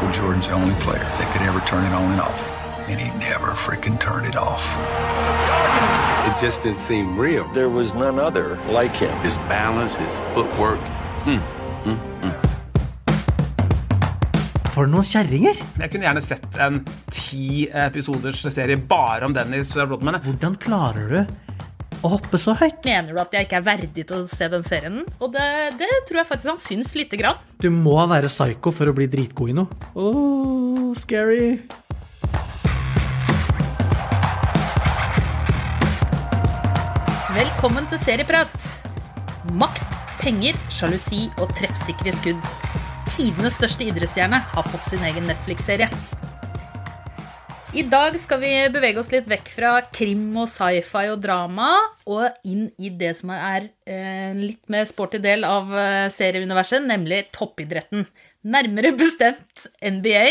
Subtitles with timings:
[0.00, 2.40] Michael Jordan's the only player that could ever turn it on and off.
[2.88, 4.64] And he never freaking turned it off.
[6.24, 7.44] It just didn't seem real.
[7.52, 9.12] There was none other like him.
[9.18, 10.80] His balance, his footwork.
[11.28, 11.42] Mm,
[11.84, 12.32] mm, mm.
[14.72, 15.60] For noen kjerringer!
[15.82, 16.80] Jeg kunne gjerne sett en
[17.12, 20.16] ti episoders serie bare om Dennis Rodman.
[20.24, 21.49] Hvordan klarer du
[22.00, 22.80] å hoppe så høyt?
[22.86, 25.02] Mener du at jeg ikke er verdig til å se den serien?
[25.20, 25.46] Og det,
[25.80, 27.40] det tror jeg faktisk han syns lite grann.
[27.60, 29.68] Du må være psycho for å bli dritgod i noe.
[29.94, 31.60] Oh, scary.
[37.30, 38.56] Velkommen til Serieprat.
[39.60, 42.50] Makt, penger, sjalusi og treffsikre skudd.
[43.10, 45.90] Tidenes største idrettsstjerne har fått sin egen Netflix-serie.
[47.70, 51.68] I dag skal vi bevege oss litt vekk fra krim og sci-fi og drama
[52.10, 56.82] og inn i det som er en eh, litt mer sporty del av eh, serieuniverset,
[56.82, 58.08] nemlig toppidretten.
[58.50, 60.24] Nærmere bestemt NBA,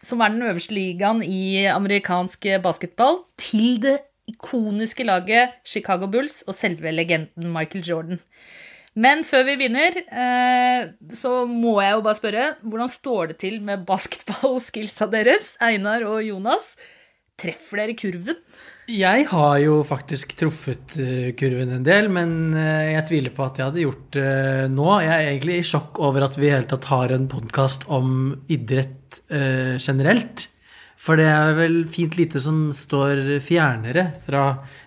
[0.00, 3.98] som er den øverste ligaen i amerikansk basketball, til det
[4.32, 8.24] ikoniske laget Chicago Bulls og selve legenden Michael Jordan.
[8.92, 13.60] Men før vi begynner, eh, så må jeg jo bare spørre hvordan står det til
[13.64, 16.74] med basketballskillsa deres, Einar og Jonas?
[17.40, 18.36] Treffer dere kurven?
[18.92, 23.58] Jeg har jo faktisk truffet eh, kurven en del, men eh, jeg tviler på at
[23.58, 24.32] jeg hadde gjort det
[24.74, 24.88] nå.
[25.00, 28.34] Jeg er egentlig i sjokk over at vi i hele tatt har en podkast om
[28.52, 28.98] idrett
[29.32, 30.46] generelt.
[31.00, 34.44] For det er vel fint lite som står fjernere fra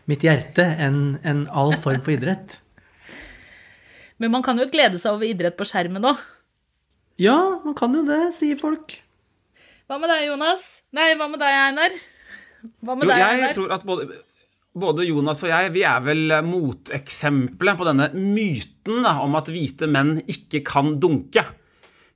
[0.09, 2.59] mitt hjerte enn all form for idrett.
[4.21, 6.21] Men man kan jo glede seg over idrett på skjermen òg.
[7.21, 8.97] Ja, man kan jo det, sier folk.
[9.87, 10.63] Hva med deg, Jonas?
[10.95, 11.97] Nei, hva med deg, Einar?
[12.81, 13.53] Hva med jo, deg, jeg Einar?
[13.55, 14.07] tror at både,
[14.75, 19.87] både Jonas og jeg vi er vel moteksempelet på denne myten da, om at hvite
[19.91, 21.45] menn ikke kan dunke.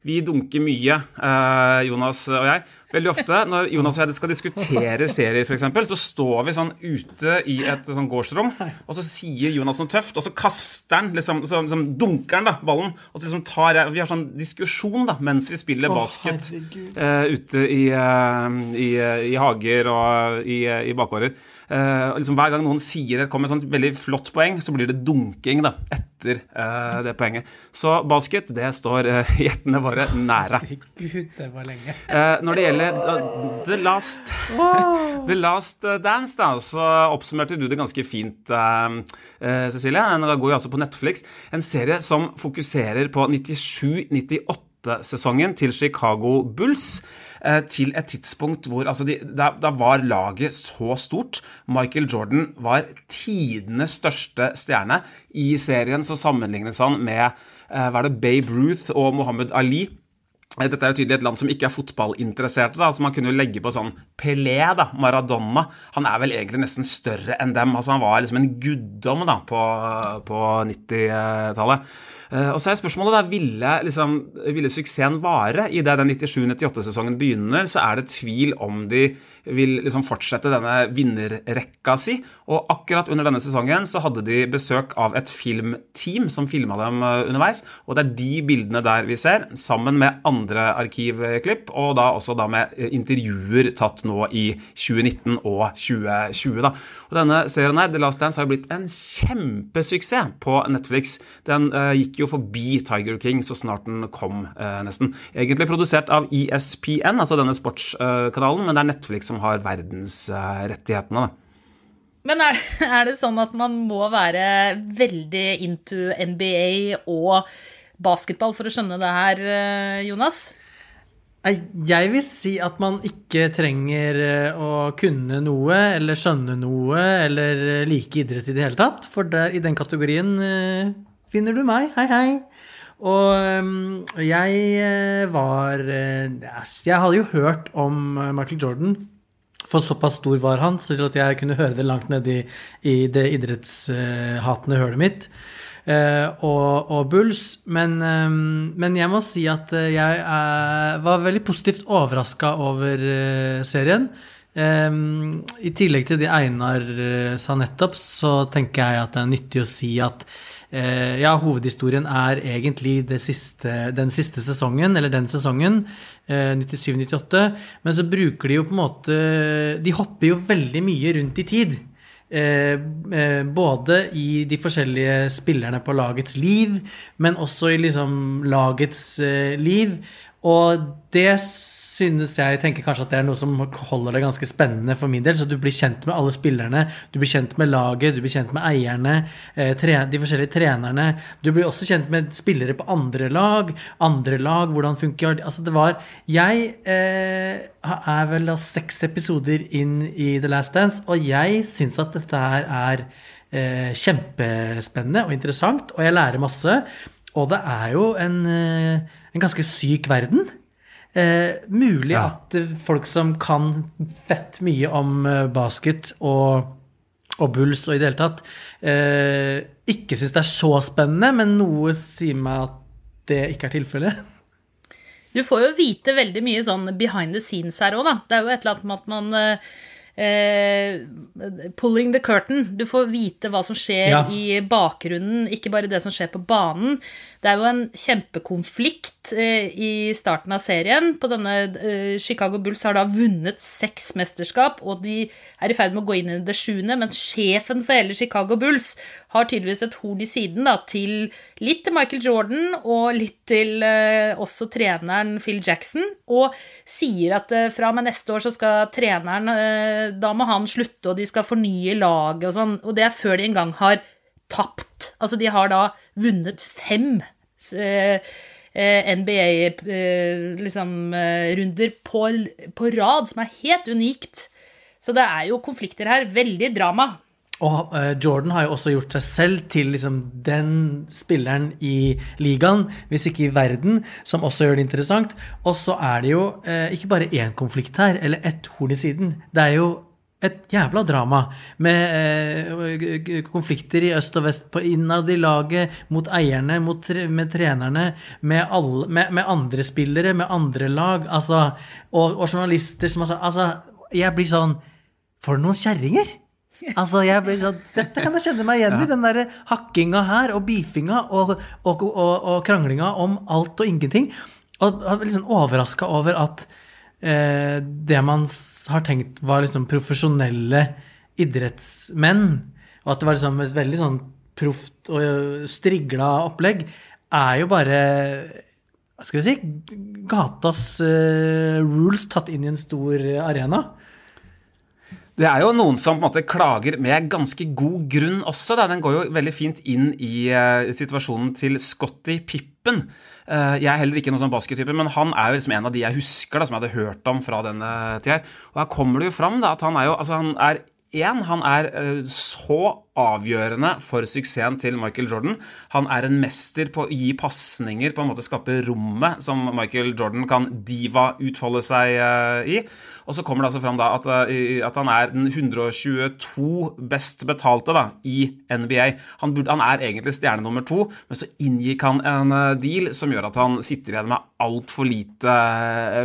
[0.07, 2.63] Vi dunker mye, eh, Jonas og jeg.
[2.89, 7.35] Veldig ofte når Jonas og jeg skal diskutere serier, eksempel, så står vi sånn ute
[7.51, 11.43] i et sånn gårdsrom, og så sier Jonas noe tøft, og så kaster han liksom,
[11.45, 15.05] så, liksom dunker han da, ballen, og så liksom tar jeg Vi har sånn diskusjon
[15.09, 16.49] da, mens vi spiller basket
[16.97, 18.89] uh, ute i, uh, i,
[19.29, 21.37] i, hager og i, i bakgårder.
[21.69, 24.89] Uh, liksom Hver gang noen sier det kommer et sånt veldig flott poeng, så blir
[24.89, 27.49] det dunking da, etter uh, det poenget.
[27.69, 30.63] Så basket, det står uh, hjertene våre nære.
[30.97, 31.93] Gud, det var lenge.
[32.41, 34.31] når det gjelder The Last,
[35.27, 36.79] The Last Dance, da, så
[37.11, 39.99] oppsummerte du det ganske fint, Cecilie.
[39.99, 41.23] Den går jo altså på Netflix.
[41.51, 47.03] En serie som fokuserer på 97-98-sesongen til Chicago Bulls
[47.71, 51.41] til et tidspunkt hvor altså de, da, da, var laget så stort.
[51.67, 55.01] Michael Jordan var tidenes største stjerne.
[55.35, 57.31] I serien så sammenlignes han med
[57.69, 59.98] hva er det, Babe Ruth og Muhammad Ali.
[60.67, 62.75] Dette er jo tydelig et land som ikke er fotballinteresserte.
[62.75, 65.69] da, altså Man kunne jo legge på sånn Pelé, da, Maradona.
[65.95, 67.75] Han er vel egentlig nesten større enn dem.
[67.79, 69.61] altså Han var liksom en guddom da, på,
[70.27, 71.87] på 90-tallet.
[72.29, 74.15] Uh, og så er spørsmålet da, ville, liksom,
[74.53, 75.65] ville suksessen vare?
[75.73, 79.07] I det den 97-98-sesongen begynner, så er det tvil om de
[79.49, 82.19] vil liksom fortsette denne vinnerrekka si.
[82.53, 87.01] Og akkurat under denne sesongen så hadde de besøk av et filmteam som filma dem
[87.01, 87.63] uh, underveis.
[87.89, 92.37] Og det er de bildene der vi ser, sammen med andre arkivklipp, og da også
[92.37, 96.61] da med intervjuer tatt nå i 2019 og 2020.
[96.61, 96.75] da.
[97.09, 101.17] Og denne serien her, The Last Dance, har jo blitt en kjempesuksess på Netflix.
[101.49, 105.13] Den uh, gikk jo forbi Tiger King så snart den kom, eh, nesten.
[105.33, 111.29] Egentlig produsert av ESPN, altså denne sportskanalen, men det er Netflix som har verdensrettighetene.
[112.27, 117.49] Men er, er, det sånn at man må være veldig into NBA og
[117.99, 120.49] basketball for å skjønne det her, eh, Jonas?
[121.39, 127.85] Jeg vil si at man ikke trenger eh, å kunne noe eller skjønne noe eller
[127.87, 129.07] like idrett i det hele tatt.
[129.07, 130.35] For der, i den kategorien
[131.29, 131.91] finner du meg.
[131.95, 132.27] Hei, hei.
[132.99, 136.27] Og ehm, jeg eh, var eh,
[136.83, 138.97] Jeg hadde jo hørt om eh, Michael Jordan.
[139.69, 142.41] For såpass stor var han, så at jeg kunne høre det langt nedi
[142.81, 145.27] i det idrettshatende hølet mitt.
[145.89, 147.59] Og, og, Bulls.
[147.69, 150.25] Men, ehm, men, jeg må si at jeg
[151.05, 153.05] var veldig positivt overraska over
[153.65, 154.09] serien.
[154.57, 156.85] I tillegg til det Einar
[157.41, 160.25] sa nettopp, så tenker jeg at det er nyttig å si at
[160.69, 165.81] ja, hovedhistorien er egentlig siste, den siste sesongen, eller den sesongen,
[166.29, 167.39] 97-98.
[167.39, 169.15] Eh, Men så bruker de jo på en måte
[169.81, 171.77] De hopper jo veldig mye rundt i tid.
[172.29, 172.77] Eh,
[173.49, 176.77] både i de forskjellige spillerne på lagets liv,
[177.17, 179.17] men også i liksom lagets
[179.57, 179.97] liv.
[180.45, 181.39] Og det
[181.99, 183.53] synes jeg tenker kanskje at det er noe som
[183.91, 185.37] holder det ganske spennende for min del.
[185.37, 188.53] Så du blir kjent med alle spillerne, du blir kjent med laget, du blir kjent
[188.55, 189.15] med eierne,
[189.55, 189.73] eh,
[190.09, 191.07] de forskjellige trenerne.
[191.43, 195.43] Du blir også kjent med spillere på andre lag, andre lag, hvordan funker?
[195.43, 201.03] Altså det var Jeg eh, er vel da seks episoder inn i The Last Dance,
[201.07, 203.05] og jeg syns at dette her er
[203.51, 206.81] eh, kjempespennende og interessant, og jeg lærer masse.
[207.37, 208.99] Og det er jo en, eh,
[209.33, 210.47] en ganske syk verden.
[211.19, 213.71] Eh, mulig at eh, folk som kan
[214.15, 216.69] fett mye om eh, basket og,
[217.39, 218.43] og Bulls og i det hele tatt,
[218.85, 219.57] eh,
[219.89, 222.77] ikke syns det er så spennende, men noe sier meg at
[223.29, 224.25] det ikke er tilfellet.
[225.33, 228.15] Du får jo vite veldig mye sånn behind the scenes her òg, da.
[228.25, 229.59] Det er jo et eller annet med at man
[230.19, 230.99] eh,
[231.79, 232.65] Pulling the curtain.
[232.77, 234.21] Du får vite hva som skjer Ja.
[234.29, 236.97] i bakgrunnen, ikke bare det som skjer på banen.
[237.41, 241.13] Det er jo en kjempekonflikt eh, i starten av serien.
[241.21, 245.29] På denne eh, Chicago Bulls har da vunnet seks mesterskap, og de
[245.61, 248.57] er i ferd med å gå inn i det sjuende, men sjefen for hele Chicago
[248.59, 248.95] Bulls
[249.35, 251.29] har tydeligvis et horn i siden da, til
[251.63, 256.55] litt til Michael Jordan og litt til eh, også treneren Phil Jackson, og
[256.89, 259.47] sier at eh, fra og med neste år så skal treneren
[260.21, 263.39] Da må han slutte, og de skal fornye laget og sånn, og det er før
[263.39, 264.01] de engang har
[264.51, 265.13] tapt.
[265.21, 265.81] Altså, de har da
[266.19, 268.19] vunnet fem eh,
[268.73, 272.23] eh, NBA-runder liksom, eh, på,
[272.75, 274.47] på rad, som er helt unikt.
[274.99, 276.27] Så det er jo konflikter her.
[276.33, 277.07] Veldig drama.
[277.65, 280.73] Og eh, Jordan har jo også gjort seg selv til liksom den
[281.11, 285.35] spilleren i ligaen, hvis ikke i verden, som også gjør det interessant.
[285.67, 288.99] Og så er det jo eh, ikke bare én konflikt her, eller ett horn i
[288.99, 289.35] siden.
[289.51, 289.89] Det er jo
[290.39, 291.41] et jævla drama
[291.83, 297.51] med eh, konflikter i øst og vest, på innad i laget, mot eierne, mot, med
[297.51, 298.05] trenerne,
[298.39, 301.65] med, alle, med, med andre spillere, med andre lag, altså,
[302.13, 303.71] og, og journalister som altså, altså
[304.15, 304.79] Jeg blir sånn
[305.43, 306.31] For noen kjerringer!
[306.95, 309.07] Altså, jeg blir sånn, Dette kan jeg kjenne meg igjen i.
[309.09, 309.41] Den der
[309.71, 314.29] hakkinga her, og beefinga og, og, og, og kranglinga om alt og ingenting.
[314.79, 316.63] Og jeg ble liksom overraska over at
[317.19, 318.47] eh, det man
[318.89, 320.85] har tenkt var liksom profesjonelle
[321.39, 322.47] idrettsmenn,
[323.03, 324.17] og at det var liksom et veldig sånn
[324.59, 326.83] proft og strigla opplegg,
[327.35, 327.99] er jo bare
[329.19, 333.81] hva skal vi si gatas eh, rules tatt inn i en stor arena.
[335.39, 338.75] Det er jo noen som på en måte klager med ganske god grunn også.
[338.75, 338.89] Da.
[338.91, 343.05] Den går jo veldig fint inn i uh, situasjonen til Scotty Pippen.
[343.47, 345.95] Uh, jeg er heller ikke noen sånn baskettype, men han er jo liksom en av
[345.95, 347.91] de jeg husker da, som jeg hadde hørt om fra denne
[348.25, 348.41] tida.
[348.73, 350.83] Og her kommer det jo fram da, at han er jo altså han er
[351.23, 352.81] en, han er uh, så
[353.19, 355.57] avgjørende for suksessen til Michael Jordan.
[355.95, 360.13] Han er en mester på å gi pasninger, på en måte skape rommet som Michael
[360.13, 362.83] Jordan kan diva utfolde seg eh, i.
[363.29, 367.45] Og så kommer det altså fram da at, eh, at han er den 122 best
[367.49, 369.09] betalte da, i NBA.
[369.43, 373.11] Han, burde, han er egentlig stjerne nummer to, men så inngikk han en eh, deal
[373.15, 375.57] som gjør at han sitter igjen med altfor lite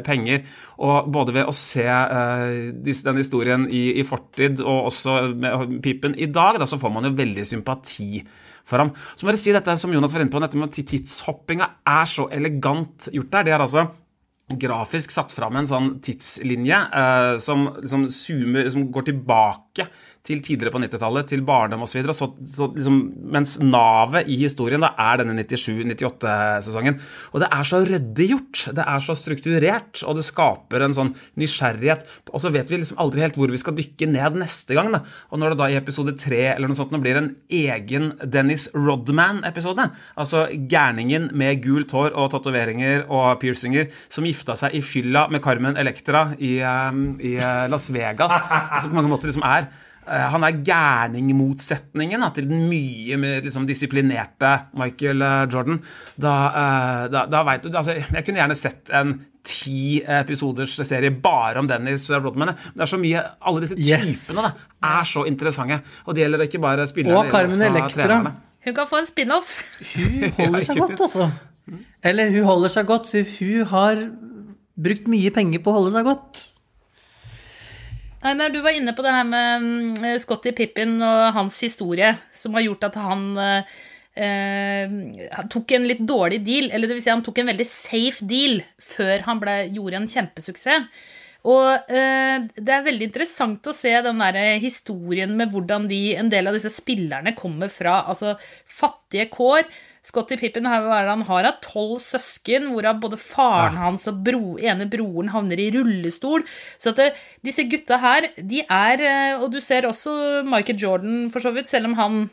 [0.06, 0.44] penger.
[0.84, 6.16] Og både ved å se uh, den historien i, i fortid og også med Pippen
[6.18, 8.22] i dag, da, så får man jo veldig sympati
[8.64, 8.94] for ham.
[9.16, 12.08] Så må jeg si dette som Jonas var inne på, dette med at tidshoppinga er
[12.08, 13.48] så elegant gjort der.
[13.48, 13.88] Det er altså
[14.60, 19.63] grafisk satt fram en sånn tidslinje eh, som, liksom zoomer, som går tilbake
[20.24, 22.00] til tidligere på 90-tallet, til barndom osv.
[22.16, 23.00] Så, så liksom,
[23.34, 26.96] mens navet i historien da er denne 97-98-sesongen.
[27.34, 31.12] Og det er så ryddig gjort, det er så strukturert, og det skaper en sånn
[31.40, 32.06] nysgjerrighet.
[32.32, 34.88] Og så vet vi liksom aldri helt hvor vi skal dykke ned neste gang.
[34.94, 35.02] Da.
[35.28, 38.70] Og når det da i episode tre eller noe sånt nå blir en egen Dennis
[38.72, 45.26] Rodman-episode, altså gærningen med gult hår og tatoveringer og piercinger som gifta seg i fylla
[45.32, 48.40] med Carmen Electra i, eh, i eh, Las Vegas,
[48.80, 49.63] som på mange måter liksom er
[50.06, 55.78] han er gærningmotsetningen da, til den mye mer liksom, disiplinerte Michael eh, Jordan.
[56.20, 61.12] Da, eh, da, da vet du altså, Jeg kunne gjerne sett en ti episoders serie
[61.12, 62.54] bare om Dennis Rodman.
[62.54, 64.12] Men det er så mye Alle disse Yes.
[64.28, 64.52] typene da,
[64.94, 65.80] er så interessante.
[66.06, 67.18] Og det gjelder ikke bare spillerne.
[67.20, 68.20] Og Carmen Electra.
[68.64, 69.58] Hun kan få en spin-off.
[69.94, 71.28] Hun holder seg godt, altså.
[72.04, 74.00] Eller hun holder seg godt, så hun har
[74.74, 76.40] brukt mye penger på å holde seg godt.
[78.24, 82.54] Einar, du var inne på det her med mm, Scotty Pippin og hans historie, som
[82.56, 83.74] har gjort at han eh,
[84.16, 84.94] eh,
[85.52, 88.62] tok en litt dårlig deal, eller det vil si han tok en veldig safe deal
[88.80, 90.88] før han ble, gjorde en kjempesuksess.
[91.44, 96.32] Og eh, det er veldig interessant å se den der historien med hvordan de, en
[96.32, 99.68] del av disse spillerne kommer fra altså fattige kår,
[100.04, 105.32] Scotty Pippen han har av tolv søsken, hvorav både faren hans og bro, ene broren
[105.32, 106.44] havner i rullestol.
[106.76, 107.10] Så at det,
[107.46, 111.72] disse gutta her, de er eh, Og du ser også Michael Jordan, for så vidt,
[111.72, 112.24] selv om han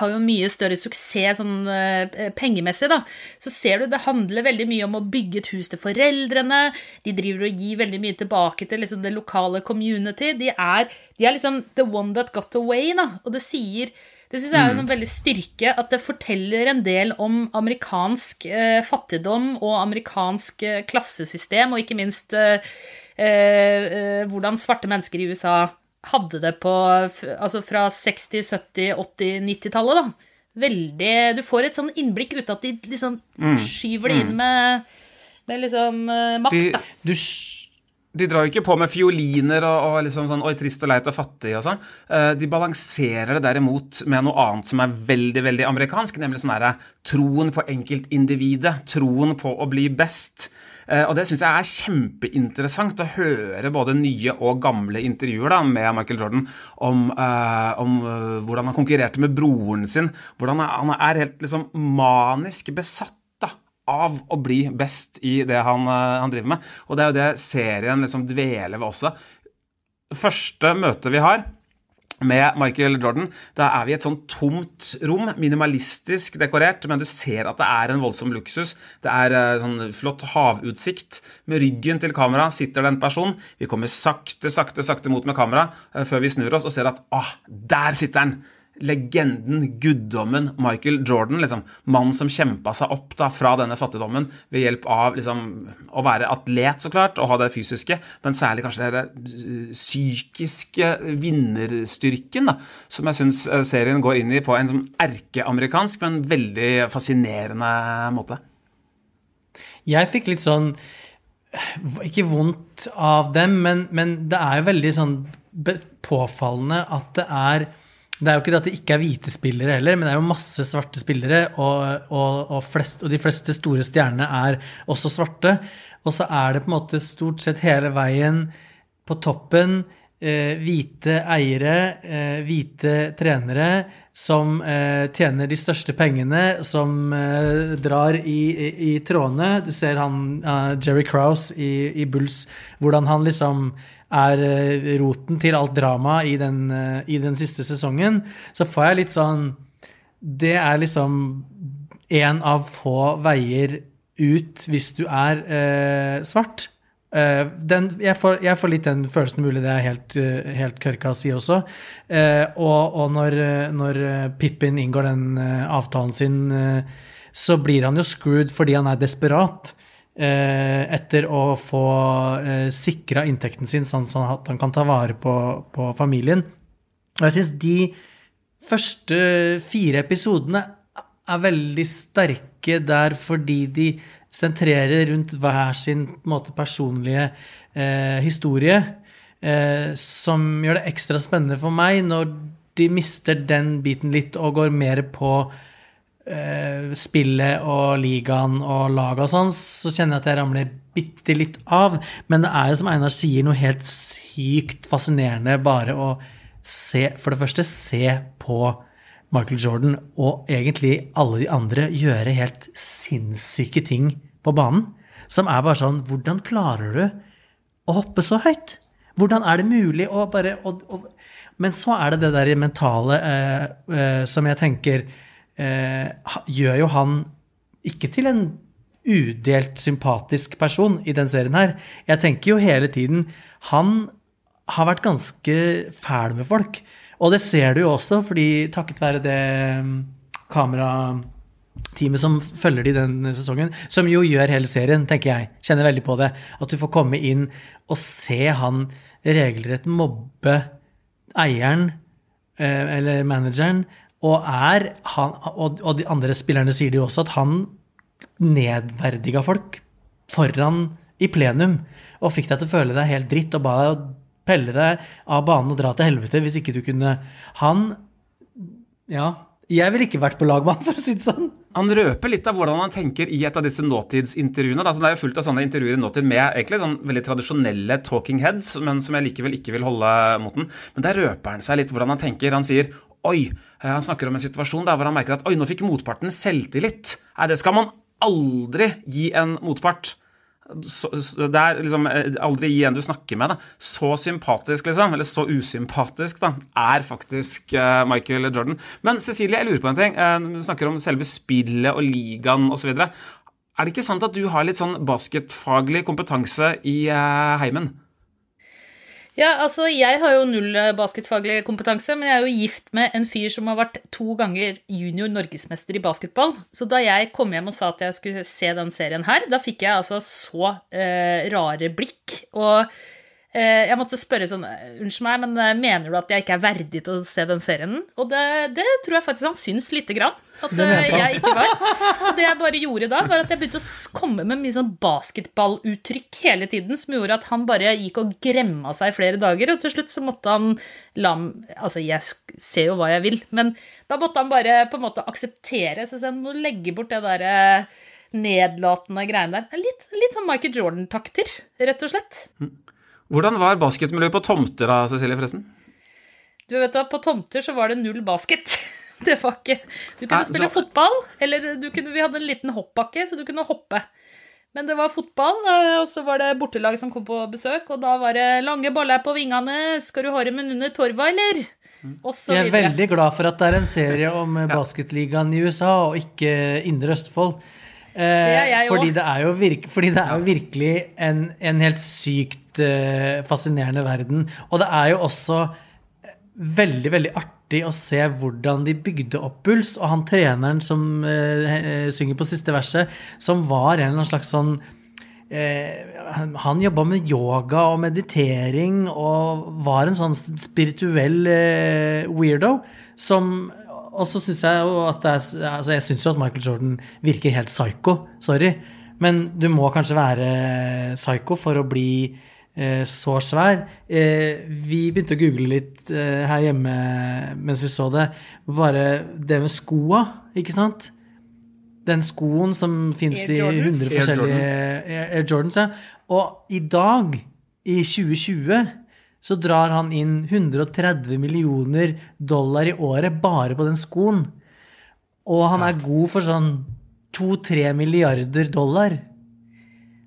[0.00, 3.00] har jo mye større suksess sånn uh, pengemessig, da.
[3.40, 6.60] Så ser du det handler veldig mye om å bygge et hus til foreldrene.
[7.06, 10.34] De driver og gir veldig mye tilbake til liksom, det lokale community.
[10.36, 13.14] De er, de er liksom the one that got away, da.
[13.24, 13.94] Og det sier
[14.30, 18.80] det syns jeg er en veldig styrke, at det forteller en del om amerikansk eh,
[18.82, 22.58] fattigdom og amerikansk eh, klassesystem, og ikke minst eh,
[23.18, 25.68] eh, hvordan svarte mennesker i USA
[26.06, 26.70] hadde det på
[27.40, 30.32] Altså fra 60-, 70-, 80-, 90-tallet, da.
[30.56, 33.18] Veldig Du får et sånn innblikk uten at de liksom
[33.60, 34.86] skyver det inn med,
[35.50, 36.70] med liksom eh, makt, De-
[37.04, 37.12] Du
[38.16, 41.08] De drar jo ikke på med fioliner og, og liksom sånn Oi, trist og leit
[41.10, 41.80] og fattig og sånn.
[42.08, 46.54] Eh, De balanserer det derimot med noe annet som er veldig veldig amerikansk, nemlig sånn
[46.54, 46.74] derre
[47.06, 48.86] troen på enkeltindividet.
[48.94, 50.48] Troen på å bli best.
[50.88, 55.60] Eh, Og det syns jeg er kjempeinteressant å høre både nye og gamle intervjuer da,
[55.66, 56.46] med Michael Jordan
[56.88, 58.00] om, eh, om
[58.46, 60.12] hvordan han konkurrerte med broren sin.
[60.38, 63.14] Hvordan han er helt liksom manisk besatt
[63.90, 66.70] av å bli best i det han, eh, han driver med.
[66.88, 69.12] Og det er jo det serien liksom dveler ved også.
[70.14, 71.46] Første møte vi har
[72.24, 73.26] med Michael Jordan,
[73.58, 77.66] da er vi i et sånn tomt rom, minimalistisk dekorert, men du ser at det
[77.68, 78.72] er en voldsom luksus.
[79.04, 81.20] Det er eh, sånn flott havutsikt.
[81.50, 83.36] Med ryggen til kamera sitter det en person.
[83.60, 86.88] Vi kommer sakte, sakte, sakte mot med kamera eh, før vi snur oss og ser
[86.88, 88.38] at ah, der sitter han!
[88.84, 91.40] Legenden, guddommen Michael Jordan.
[91.40, 95.44] liksom, Mannen som kjempa seg opp da fra denne fattigdommen ved hjelp av liksom,
[95.90, 100.92] å være atlet, så klart, og ha det fysiske, men særlig kanskje det eh, psykiske
[101.22, 102.58] vinnerstyrken, da,
[102.92, 107.72] som jeg syns eh, serien går inn i på en sånn erkeamerikansk, men veldig fascinerende
[108.16, 108.40] måte.
[109.86, 110.72] Jeg fikk litt sånn
[112.02, 115.12] Ikke vondt av dem, men, men det er jo veldig sånn
[116.04, 117.66] påfallende at det er
[118.16, 120.20] det er jo ikke det at det ikke er hvite spillere heller, men det er
[120.20, 124.56] jo masse svarte spillere, og, og, og, flest, og de fleste store stjernene er
[124.88, 125.58] også svarte.
[126.06, 128.46] Og så er det på en måte stort sett hele veien
[129.06, 129.82] på toppen
[130.22, 133.70] eh, hvite eiere, eh, hvite trenere
[134.16, 139.60] som eh, tjener de største pengene, som eh, drar i, i, i trådene.
[139.66, 142.46] Du ser han eh, Jerry Crouse i, i Bulls,
[142.80, 143.68] hvordan han liksom
[144.12, 148.22] er eh, roten til alt drama i den, eh, i den siste sesongen.
[148.52, 149.48] Så får jeg litt sånn
[150.20, 151.44] Det er liksom
[152.08, 153.80] en av få veier
[154.16, 156.68] ut hvis du er eh, svart.
[157.16, 160.80] Eh, den, jeg, får, jeg får litt den følelsen, mulig det er helt, eh, helt
[160.82, 161.60] kørka å si også.
[162.08, 163.36] Eh, og og når,
[163.76, 164.00] når
[164.40, 166.38] Pippin inngår den avtalen sin,
[167.36, 169.74] så blir han jo screwed fordi han er desperat.
[170.16, 171.86] Eh, etter å få
[172.40, 175.34] eh, sikra inntekten sin, sånn, sånn at han kan ta vare på,
[175.72, 176.44] på familien.
[177.20, 177.78] Og jeg syns de
[178.66, 179.18] første
[179.64, 180.62] fire episodene
[181.26, 183.88] er veldig sterke der fordi de
[184.36, 187.30] sentrerer rundt hver sin måte, personlige
[187.72, 188.76] eh, historie,
[189.40, 192.28] eh, som gjør det ekstra spennende for meg når
[192.76, 195.46] de mister den biten litt og går mer på
[196.26, 201.60] spillet og ligaen og laget og sånn, så kjenner jeg at jeg ramler bitte litt
[201.70, 202.00] av.
[202.26, 206.16] Men det er jo som Einar sier, noe helt sykt fascinerende bare å
[206.66, 208.10] se For det første, se
[208.42, 208.56] på
[209.34, 214.08] Michael Jordan og egentlig alle de andre gjøre helt sinnssyke ting
[214.42, 214.88] på banen.
[215.30, 217.04] Som er bare sånn Hvordan klarer du
[217.86, 218.76] å hoppe så høyt?
[219.16, 221.00] Hvordan er det mulig å bare å, å,
[221.62, 223.64] Men så er det det der mentale eh,
[223.94, 225.06] eh, som jeg tenker
[225.58, 226.12] eh,
[226.46, 227.18] gjør jo han
[227.86, 228.44] ikke til en
[229.06, 231.76] udelt sympatisk person i den serien her.
[232.08, 233.28] Jeg tenker jo hele tiden
[233.70, 234.08] Han
[234.66, 235.56] har vært ganske
[235.94, 236.80] fæl med folk.
[237.22, 239.40] Og det ser du jo også, fordi takket være det
[239.86, 239.94] mm,
[240.52, 246.04] kamerateamet som følger de den sesongen, som jo gjør hele serien, tenker jeg, kjenner veldig
[246.04, 247.46] på det, at du får komme inn
[247.86, 248.88] og se han
[249.24, 250.58] regelrett mobbe
[251.38, 251.88] eieren
[252.58, 253.84] eh, eller manageren,
[254.24, 257.58] og er han, og, og de andre spillerne sier det jo også, at han
[258.40, 259.80] nedverdiga folk
[260.32, 260.86] foran
[261.22, 261.80] i plenum,
[262.24, 264.06] og fikk deg til å føle deg helt dritt, og ba deg
[264.46, 267.18] pelle deg av banen og dra til helvete hvis ikke du kunne
[267.62, 267.88] Han
[269.10, 269.34] Ja.
[269.66, 271.48] Jeg ville ikke vært på lag med han, for å si det sånn.
[271.74, 274.84] Han røper litt av hvordan han tenker i et av disse nåtidsintervjuene.
[274.86, 278.38] Det er jo fullt av sånne intervjuer i nåtid med egentlig sånn veldig tradisjonelle talking
[278.44, 280.12] heads, men som jeg likevel ikke vil holde
[280.44, 280.70] mot den.
[280.94, 282.54] Men der røper han seg litt hvordan han tenker.
[282.54, 282.94] Han sier
[283.26, 283.48] Oi,
[283.82, 286.32] eh, Han snakker om en situasjon der hvor han merker at oi, nå fikk motparten
[286.34, 287.16] selvtillit.
[287.36, 287.90] Nei, det skal man
[288.24, 290.14] aldri gi en motpart.
[290.66, 293.54] Det er liksom eh, aldri gi en du snakker med.
[293.54, 293.74] Da.
[293.78, 298.78] Så sympatisk, liksom, eller så usympatisk, da, er faktisk uh, Michael Jordan.
[299.06, 300.16] Men Cecilie, jeg lurer på en ting.
[300.56, 302.96] Du snakker om selve spillet og ligaen osv.
[302.96, 306.98] Er det ikke sant at du har litt sånn basketfaglig kompetanse i
[307.62, 307.92] heimen?
[309.36, 313.26] Ja, altså, jeg har jo null basketfaglig kompetanse, men jeg er jo gift med en
[313.28, 316.54] fyr som har vært to ganger junior norgesmester i basketball.
[316.72, 319.60] Så da jeg kom hjem og sa at jeg skulle se den serien her, da
[319.60, 322.38] fikk jeg altså så eh, rare blikk.
[322.56, 323.04] Og eh,
[323.56, 327.20] jeg måtte spørre sånn Unnskyld meg, men mener du at jeg ikke er verdig til
[327.20, 328.02] å se den serien?
[328.20, 328.42] Og det,
[328.76, 330.36] det tror jeg faktisk han syns lite grann.
[330.64, 331.72] At eh, jeg ikke var.
[332.22, 334.94] Så det jeg bare gjorde da, var at jeg begynte å komme med mye sånn
[335.02, 339.72] basketballuttrykk hele tiden, som gjorde at han bare gikk og gremma seg i flere dager,
[339.72, 340.74] og til slutt så måtte han
[341.20, 341.34] la
[341.76, 342.22] Altså, jeg
[342.62, 343.74] ser jo hva jeg vil, men
[344.08, 346.06] da måtte han bare på en måte akseptere.
[346.08, 347.54] Så jeg må legge bort det derre
[348.36, 349.80] nedlatende greiene der.
[349.80, 352.42] Litt, litt sånn Michael Jordan-takter, rett og slett.
[353.32, 355.64] Hvordan var basketmiljøet på tomter da, Cecilie, forresten?
[356.70, 358.76] Du vet da, På tomter så var det null basket.
[359.26, 359.78] Det var ikke
[360.20, 363.38] Du kunne Nei, spille så- fotball, eller du kunne, vi hadde en liten hoppbakke, så
[363.38, 364.02] du kunne hoppe.
[364.76, 368.02] Men det var fotball, eh, og så var det bortelag som kom på besøk, og
[368.02, 371.62] da var det lange baller på vingene, skal du ha dem under torva, eller?
[372.20, 372.82] Og så Jeg er videre.
[372.90, 376.52] veldig glad for at det er en serie om eh, basketligaen i USA, og ikke
[376.84, 377.56] Indre Østfold.
[378.12, 380.92] Eh, er jeg fordi, det er jo virk, fordi det er jo virkelig
[381.30, 381.40] en,
[381.72, 384.46] en helt sykt eh, fascinerende verden.
[384.70, 385.60] Og det er jo også
[386.24, 389.96] eh, veldig, veldig artig å se hvordan de bygde opp Puls.
[389.98, 394.30] og han treneren som eh, eh, synger på siste verset, som var en eller annen
[394.34, 394.76] slags sånn
[395.46, 396.02] Eh,
[396.58, 402.80] han- jobba med yoga og meditering og var en sånn spirituell eh, weirdo
[403.14, 403.70] som
[404.18, 404.74] Og så syns jeg
[405.06, 408.26] at altså Jeg synes jo at Michael Jordan virker helt psycho.
[408.40, 408.72] Sorry.
[409.20, 412.34] Men du må kanskje være psycho for å bli
[413.08, 413.86] så svær.
[414.08, 416.96] Eh, vi begynte å google litt eh, her hjemme
[417.56, 418.28] mens vi så det.
[418.68, 420.24] Bare det med skoa,
[420.56, 421.10] ikke sant?
[422.06, 423.98] den skoen som fins i Jordans.
[423.98, 425.78] 100 forskjellige Air, Air Jordans.
[425.80, 425.88] Ja.
[426.32, 427.34] Og i dag,
[427.86, 428.92] i 2020,
[429.46, 434.44] så drar han inn 130 millioner dollar i året bare på den skoen.
[435.46, 436.70] Og han er god for sånn
[437.36, 439.18] 2-3 milliarder dollar.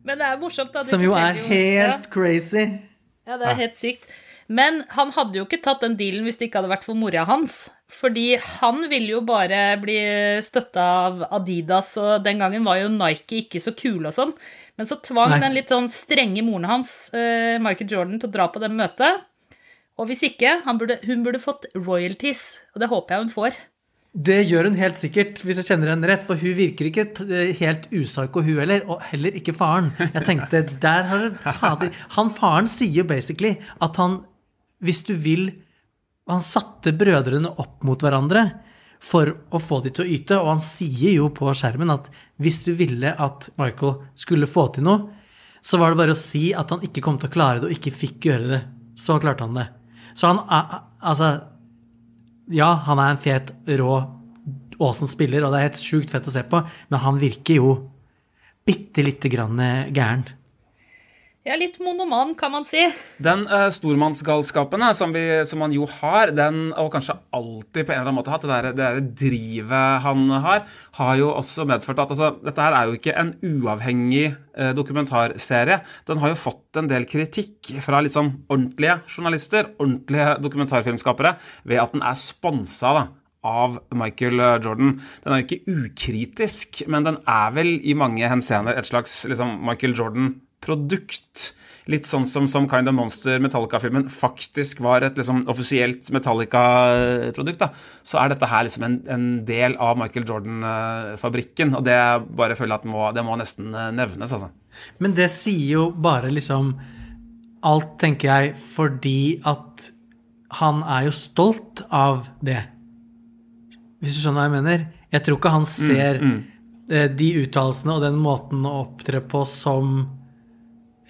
[0.10, 0.82] Men det er morsomt, da.
[0.86, 2.66] Som jo er helt helt crazy.
[3.30, 4.10] Ja, det er helt sykt.
[4.50, 7.22] Men han hadde jo ikke tatt den dealen hvis det ikke hadde vært for mora
[7.30, 7.68] hans.
[7.94, 10.00] Fordi han ville jo bare bli
[10.46, 14.34] støtta av Adidas, og den gangen var jo Nike ikke så kule og sånn.
[14.80, 15.42] Men så tvang Nei.
[15.44, 19.26] den litt sånn strenge moren hans, uh, Michael Jordan, til å dra på det møtet.
[20.00, 23.62] Og hvis ikke, han burde, hun burde fått royalties, og det håper jeg hun får.
[24.10, 26.24] Det gjør hun helt sikkert, hvis jeg kjenner henne rett.
[26.26, 27.06] For hun virker ikke
[27.60, 28.86] helt upsycho, hun heller.
[28.90, 29.92] Og heller ikke faren.
[30.02, 31.28] Jeg tenkte, der har
[31.60, 31.94] fader.
[32.18, 33.54] Han faren sier jo basically
[33.86, 34.22] at han,
[34.82, 35.52] hvis du vil
[36.30, 38.44] Han satte brødrene opp mot hverandre
[39.02, 40.36] for å få de til å yte.
[40.38, 44.86] Og han sier jo på skjermen at hvis du ville at Michael skulle få til
[44.86, 45.08] noe,
[45.66, 47.74] så var det bare å si at han ikke kom til å klare det, og
[47.74, 48.62] ikke fikk gjøre det.
[49.00, 49.66] Så klarte han det.
[50.14, 50.44] Så han
[51.00, 51.32] Altså,
[52.50, 53.94] ja, han er en fet, rå,
[54.80, 57.74] awesome spiller, og det er helt sjukt fett å se på, men han virker jo
[58.68, 59.60] bitte lite grann
[59.94, 60.28] gæren.
[61.50, 62.84] Er litt monoman, kan man si.
[63.26, 65.16] Den uh, stormannsgalskapen eh, som,
[65.50, 68.74] som han jo har, den, og kanskje alltid på en eller annen måte hatt, det
[68.78, 70.68] der, drivet han har,
[71.00, 75.80] har jo også medført at altså, dette her er jo ikke en uavhengig uh, dokumentarserie.
[76.06, 81.32] Den har jo fått en del kritikk fra liksom ordentlige journalister, ordentlige dokumentarfilmskapere,
[81.66, 83.04] ved at den er sponsa da,
[83.50, 84.94] av Michael Jordan.
[85.24, 89.56] Den er jo ikke ukritisk, men den er vel i mange henseender et slags liksom,
[89.66, 89.98] Michael
[90.60, 91.56] Jordan-produkt.
[91.90, 97.60] Litt sånn som, som Kind of Monster, Metallica-filmen, faktisk var et liksom, offisielt Metallica-produkt.
[97.60, 97.72] da,
[98.04, 101.74] Så er dette her liksom en, en del av Michael Jordan-fabrikken.
[101.76, 101.98] Og det
[102.38, 104.52] bare føler jeg at må, det må nesten eh, nevnes, altså.
[105.00, 106.76] Men det sier jo bare liksom
[107.66, 109.90] alt, tenker jeg, fordi at
[110.62, 112.62] han er jo stolt av det.
[114.00, 114.88] Hvis du skjønner hva jeg mener?
[115.10, 120.19] Jeg tror ikke han ser eh, de uttalelsene og den måten å opptre på som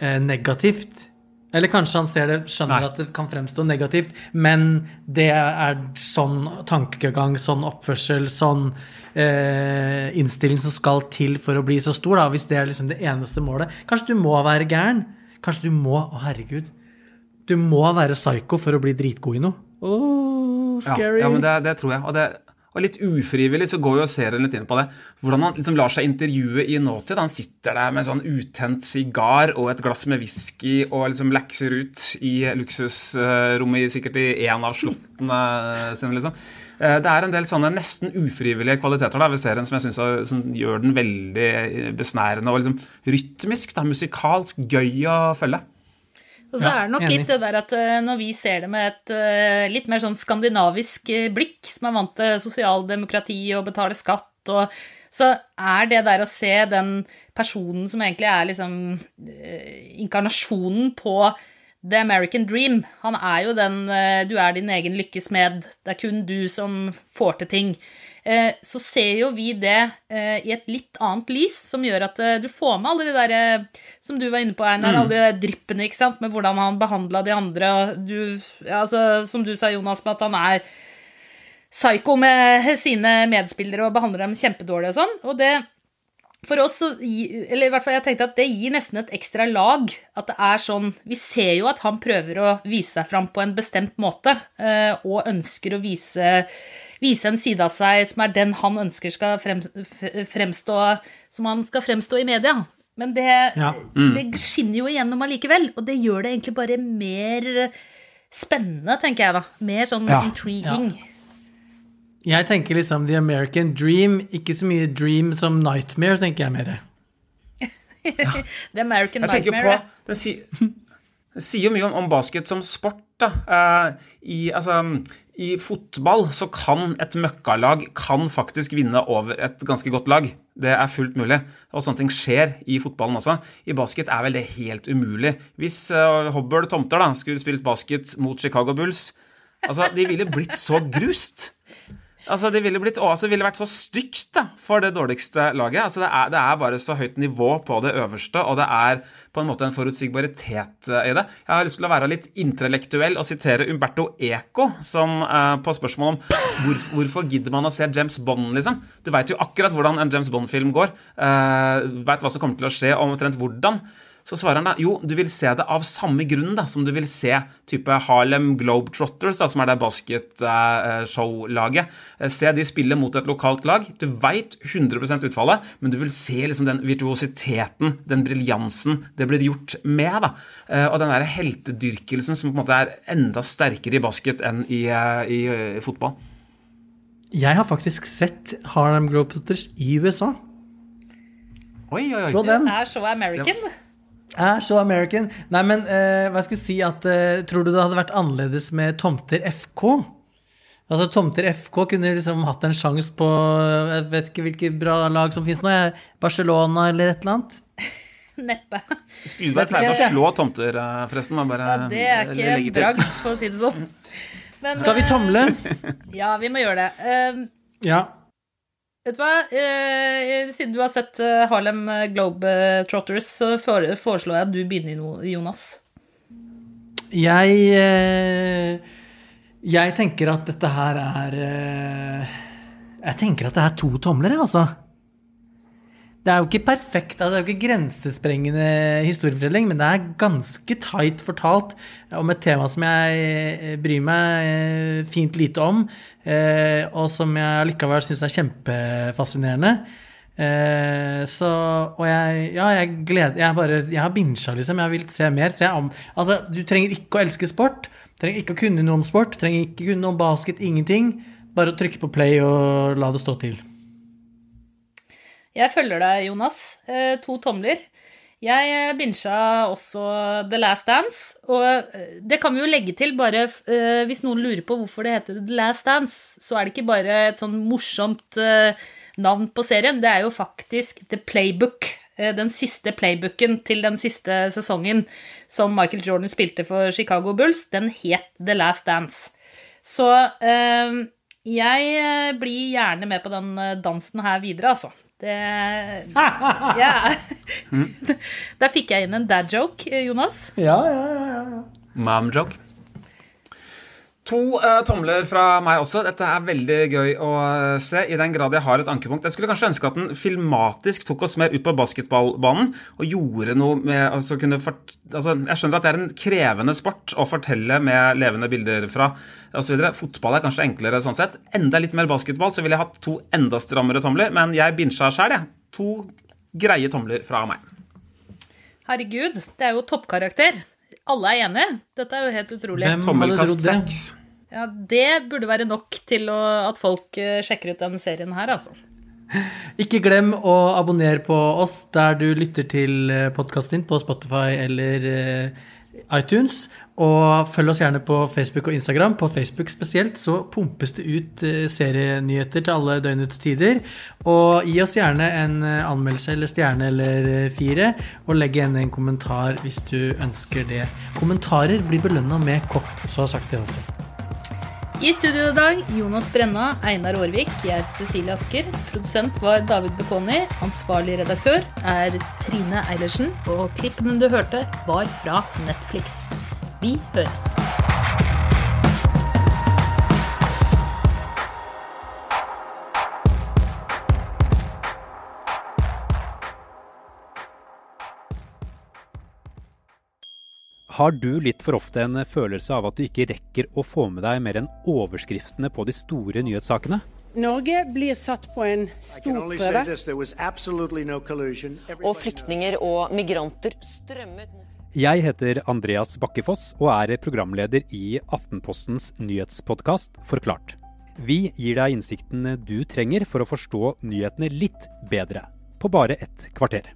[0.01, 1.09] negativt.
[1.49, 2.89] Eller kanskje han ser det, skjønner Nei.
[2.91, 8.67] at det kan fremstå negativt, men det er sånn tankegang, sånn oppførsel, sånn
[9.17, 12.91] eh, innstilling som skal til for å bli så stor, da, hvis det er liksom
[12.91, 13.73] det eneste målet.
[13.89, 15.07] Kanskje du må være gæren?
[15.41, 16.69] Kanskje du må Å, herregud.
[17.49, 19.57] Du må være psycho for å bli dritgod i noe.
[20.85, 21.17] scary.
[21.17, 22.03] Ja, ja men det, det tror jeg.
[22.05, 22.27] Og, det,
[22.79, 24.87] og litt ufrivillig så går jo serien litt inn på det.
[25.21, 27.19] Hvordan han liksom lar seg intervjue i nåtid.
[27.19, 31.75] Han sitter der med sånn utent sigar og et glass med whisky og liksom lakser
[31.81, 35.39] ut i luksusrommet sikkert i en av slottene
[35.99, 36.35] sine, liksom.
[36.79, 40.29] Eh, Det er en del sånne nesten ufrivillige kvaliteter da, ved serien som jeg synes
[40.31, 43.75] som gjør den veldig besnærende og liksom rytmisk.
[43.75, 45.59] Da, musikalsk, gøy å følge.
[46.51, 47.17] Og så Ja, er det nok enig.
[47.17, 50.17] litt det der at eh, når vi ser det med et eh, litt mer sånn
[50.17, 54.73] skandinavisk eh, blikk, som er vant til sosialdemokrati og betale skatt og
[55.13, 57.05] så er det der å se den
[57.37, 58.73] personen som egentlig er liksom
[59.97, 61.15] inkarnasjonen på
[61.81, 63.85] The American Dream Han er jo den
[64.29, 65.63] Du er din egen lykkes med.
[65.85, 67.69] Det er kun du som får til ting.
[68.29, 72.19] Eh, Så ser jo vi det eh, i et litt annet lys, som gjør at
[72.21, 73.63] eh, du får med alle de der
[74.05, 76.77] Som du var inne på, Einar, alle de der dryppene, ikke sant, med hvordan han
[76.81, 77.71] behandla de andre.
[77.97, 78.37] Du,
[78.67, 80.69] altså, som du sa, Jonas, med at han er
[81.69, 85.17] psycho med sine medspillere og behandler dem kjempedårlig og sånn.
[85.25, 85.51] Og det
[86.47, 89.43] for oss, så eller i hvert fall jeg tenkte at det gir nesten et ekstra
[89.49, 89.89] lag.
[90.15, 93.43] At det er sånn Vi ser jo at han prøver å vise seg fram på
[93.43, 96.45] en bestemt måte, eh, og ønsker å vise,
[97.03, 99.61] vise en side av seg som er den han ønsker skal frem,
[100.31, 100.79] fremstå
[101.29, 102.55] Som han skal fremstå i media.
[102.99, 103.73] Men det, Ja.
[103.95, 107.71] det skinner jo igjennom allikevel, og det gjør det egentlig bare mer
[108.31, 109.43] spennende, tenker jeg da.
[109.61, 110.21] Mer sånn Ja.
[110.23, 110.91] intriguing.
[112.27, 116.75] Jeg tenker liksom The American Dream, ikke så mye dream som nightmare, tenker jeg mer.
[118.73, 119.79] The American Jeg Nightmare.
[120.07, 120.17] på det
[121.45, 123.03] sier jo mye om, om basket som sport.
[123.19, 123.29] da.
[123.47, 124.79] Uh, I, altså,
[125.39, 130.27] I fotball så kan et møkkalag kan faktisk vinne over et ganske godt lag.
[130.59, 131.39] Det er fullt mulig.
[131.71, 133.37] Og sånne ting skjer i fotballen også.
[133.67, 135.35] I basket er vel det helt umulig.
[135.59, 139.11] Hvis uh, Hobble Tomter da, skulle spilt basket mot Chicago Bulls
[139.67, 141.49] Altså, de ville blitt så grust.
[142.29, 145.81] Altså, Det ville, blitt, å, altså, ville vært så stygt da, for det dårligste laget.
[145.85, 149.01] Altså, det, er, det er bare så høyt nivå på det øverste, og det er
[149.33, 151.25] på en måte en forutsigbaritet eh, i det.
[151.45, 155.75] Jeg har lyst til å være litt intellektuell og sitere Umberto Eco som eh, på
[155.77, 156.19] spørsmål om
[156.65, 158.81] hvor, hvorfor gidder man å se James Bond, liksom.
[159.05, 160.93] Du veit jo akkurat hvordan en James Bond-film går.
[161.17, 163.79] Uh, veit hva som kommer til å skje, omtrent hvordan.
[164.29, 166.91] Så svarer han da jo, du vil se det av samme grunn da, som du
[166.93, 167.31] vil se
[167.69, 171.89] type Harlem Globetrotters, da, som er det basketshowlaget.
[172.29, 173.87] Se de spille mot et lokalt lag.
[173.97, 179.47] Du veit 100% utfallet, men du vil se liksom den virtuositeten, den briljansen det blir
[179.49, 180.21] gjort med.
[180.27, 180.31] da.
[180.69, 184.61] Eh, Og den der heltedyrkelsen som på en måte er enda sterkere i basket enn
[184.69, 185.41] i, eh, i,
[185.77, 186.13] i fotball.
[187.33, 190.35] Jeg har faktisk sett Harlem Globetrotters i USA.
[191.91, 192.31] Oi, oi, oi.
[192.31, 193.55] Slå den Er så American.
[194.37, 195.29] Er så American.
[195.53, 198.71] Nei, men eh, hva jeg skulle si at eh, Tror du det hadde vært annerledes
[198.77, 199.85] med Tomter FK?
[200.89, 205.33] Altså Tomter FK kunne liksom hatt en sjanse på Jeg vet ikke hvilke bra lag
[205.35, 205.73] som finnes nå.
[206.21, 207.59] Barcelona eller et eller annet.
[208.49, 208.81] Neppe.
[209.09, 211.41] Spydberg pleide å slå tomter, eh, forresten.
[211.49, 213.85] Bare, Ja, det er ikke bragd, for å si det sånn.
[214.63, 215.45] Men, Skal vi eh, tomle?
[216.19, 216.89] Ja, vi må gjøre det.
[216.99, 217.45] Uh,
[217.87, 218.01] Ja.
[219.05, 219.33] Vet du hva?
[219.51, 225.69] Eh, siden du har sett eh, Harlem Globetrotters, så foreslår jeg at du begynner, Jonas.
[227.09, 228.97] Jeg eh,
[229.65, 232.35] Jeg tenker at dette her er eh,
[233.01, 234.67] Jeg tenker at det er to tomler, jeg, altså.
[236.29, 238.65] Det er jo ikke perfekt, altså det er jo ikke grensesprengende
[239.01, 241.71] historiefortelling, men det er ganske tight fortalt
[242.13, 245.79] om et tema som jeg eh, bryr meg eh, fint lite om,
[246.29, 249.73] eh, og som jeg allikevel syns er kjempefascinerende.
[251.27, 251.47] Så
[251.99, 254.79] Og jeg Ja, jeg gleder Jeg, bare, jeg har binsja, liksom.
[254.79, 255.49] Jeg vil se mer.
[255.49, 257.89] Så jeg altså, du trenger ikke å elske sport.
[258.21, 259.35] Trenger ikke å kunne noe om sport.
[259.35, 260.61] Trenger ikke kunne noe om basket.
[260.61, 261.17] Ingenting.
[261.57, 263.59] Bare å trykke på play og la det stå til.
[265.57, 266.59] Jeg følger deg, Jonas.
[266.87, 267.81] Eh, to tomler.
[268.39, 269.35] Jeg binsja
[269.67, 270.01] også
[270.47, 274.39] The Last Dance, og eh, det kan vi jo legge til, bare eh, hvis noen
[274.39, 277.57] lurer på hvorfor det heter The Last Dance, så er det ikke bare et sånn
[277.67, 278.79] morsomt eh,
[279.19, 281.89] navn på serien, det er jo faktisk The Playbook.
[282.15, 285.03] eh, Den siste playbooken til den siste sesongen
[285.51, 289.33] som Michael Jordan spilte for Chicago Bulls, den het The Last Dance.
[289.83, 290.07] Så
[290.39, 290.95] eh,
[291.43, 294.95] jeg eh, blir gjerne med på den eh, dansen her videre, altså.
[295.19, 295.35] Det
[296.83, 296.93] ja.
[298.61, 300.53] Der fikk jeg inn en dad joke, eh, Jonas.
[300.55, 301.63] Ja, ja, ja, ja.
[301.99, 302.55] Mom joke.
[304.29, 306.03] To uh, tomler fra meg også.
[306.05, 309.25] Dette er veldig gøy å eh, se, i den grad jeg har et ankepunkt.
[309.25, 313.55] Jeg skulle kanskje ønske at den filmatisk tok oss mer ut på basketballbanen og gjorde
[313.57, 317.25] noe med altså, kunne fort, altså, Jeg skjønner at det er en krevende sport å
[317.29, 319.09] fortelle med levende bilder fra
[319.57, 319.81] osv.
[319.97, 321.39] Fotball er kanskje enklere sånn sett.
[321.57, 325.09] Enda litt mer basketball, så ville jeg hatt to enda strammere tomler, men jeg binsja
[325.15, 325.49] sjæl, jeg.
[325.79, 325.89] To
[326.53, 327.65] greie tomler fra meg.
[328.89, 330.61] Herregud, det er jo toppkarakter.
[331.09, 331.81] Alle er enige.
[331.97, 332.89] Dette er jo helt utrolig.
[332.93, 334.17] Hvem hadde trodd det?
[334.49, 338.55] Ja, Det burde være nok til å, at folk eh, sjekker ut denne serien her,
[338.55, 338.73] altså.
[339.77, 345.05] Ikke glem å abonnere på oss der du lytter til podkasten din på Spotify eller
[345.05, 345.67] eh,
[346.17, 346.67] iTunes.
[346.99, 349.15] Og følg oss gjerne på Facebook og Instagram.
[349.19, 353.79] På Facebook spesielt så pumpes det ut eh, serienyheter til alle døgnets tider.
[354.27, 357.93] Og gi oss gjerne en eh, anmeldelse eller stjerne eller eh, fire,
[358.27, 360.85] og legg igjen en kommentar hvis du ønsker det.
[361.19, 364.08] Kommentarer blir belønna med kopp, så har jeg sagt det også.
[365.01, 368.65] I studio i dag Jonas Brenna, Einar Aarvik, jeg heter Cecilie Asker.
[368.89, 370.41] Produsent var David Bekoni.
[370.65, 373.31] Ansvarlig redaktør er Trine Eilertsen.
[373.47, 376.25] Og klippene du hørte, var fra Netflix.
[376.83, 377.47] Vi høres.
[390.89, 394.23] Har du litt for ofte en følelse av at du ikke rekker å få med
[394.25, 396.97] deg mer enn overskriftene på de store nyhetssakene?
[397.37, 399.83] Norge blir satt på en stor prøve.
[402.01, 404.57] Og flyktninger og migranter strømmet
[404.97, 410.73] Jeg heter Andreas Bakkefoss og er programleder i Aftenpostens nyhetspodkast Forklart.
[411.21, 415.45] Vi gir deg innsikten du trenger for å forstå nyhetene litt bedre,
[415.77, 416.95] på bare ett kvarter.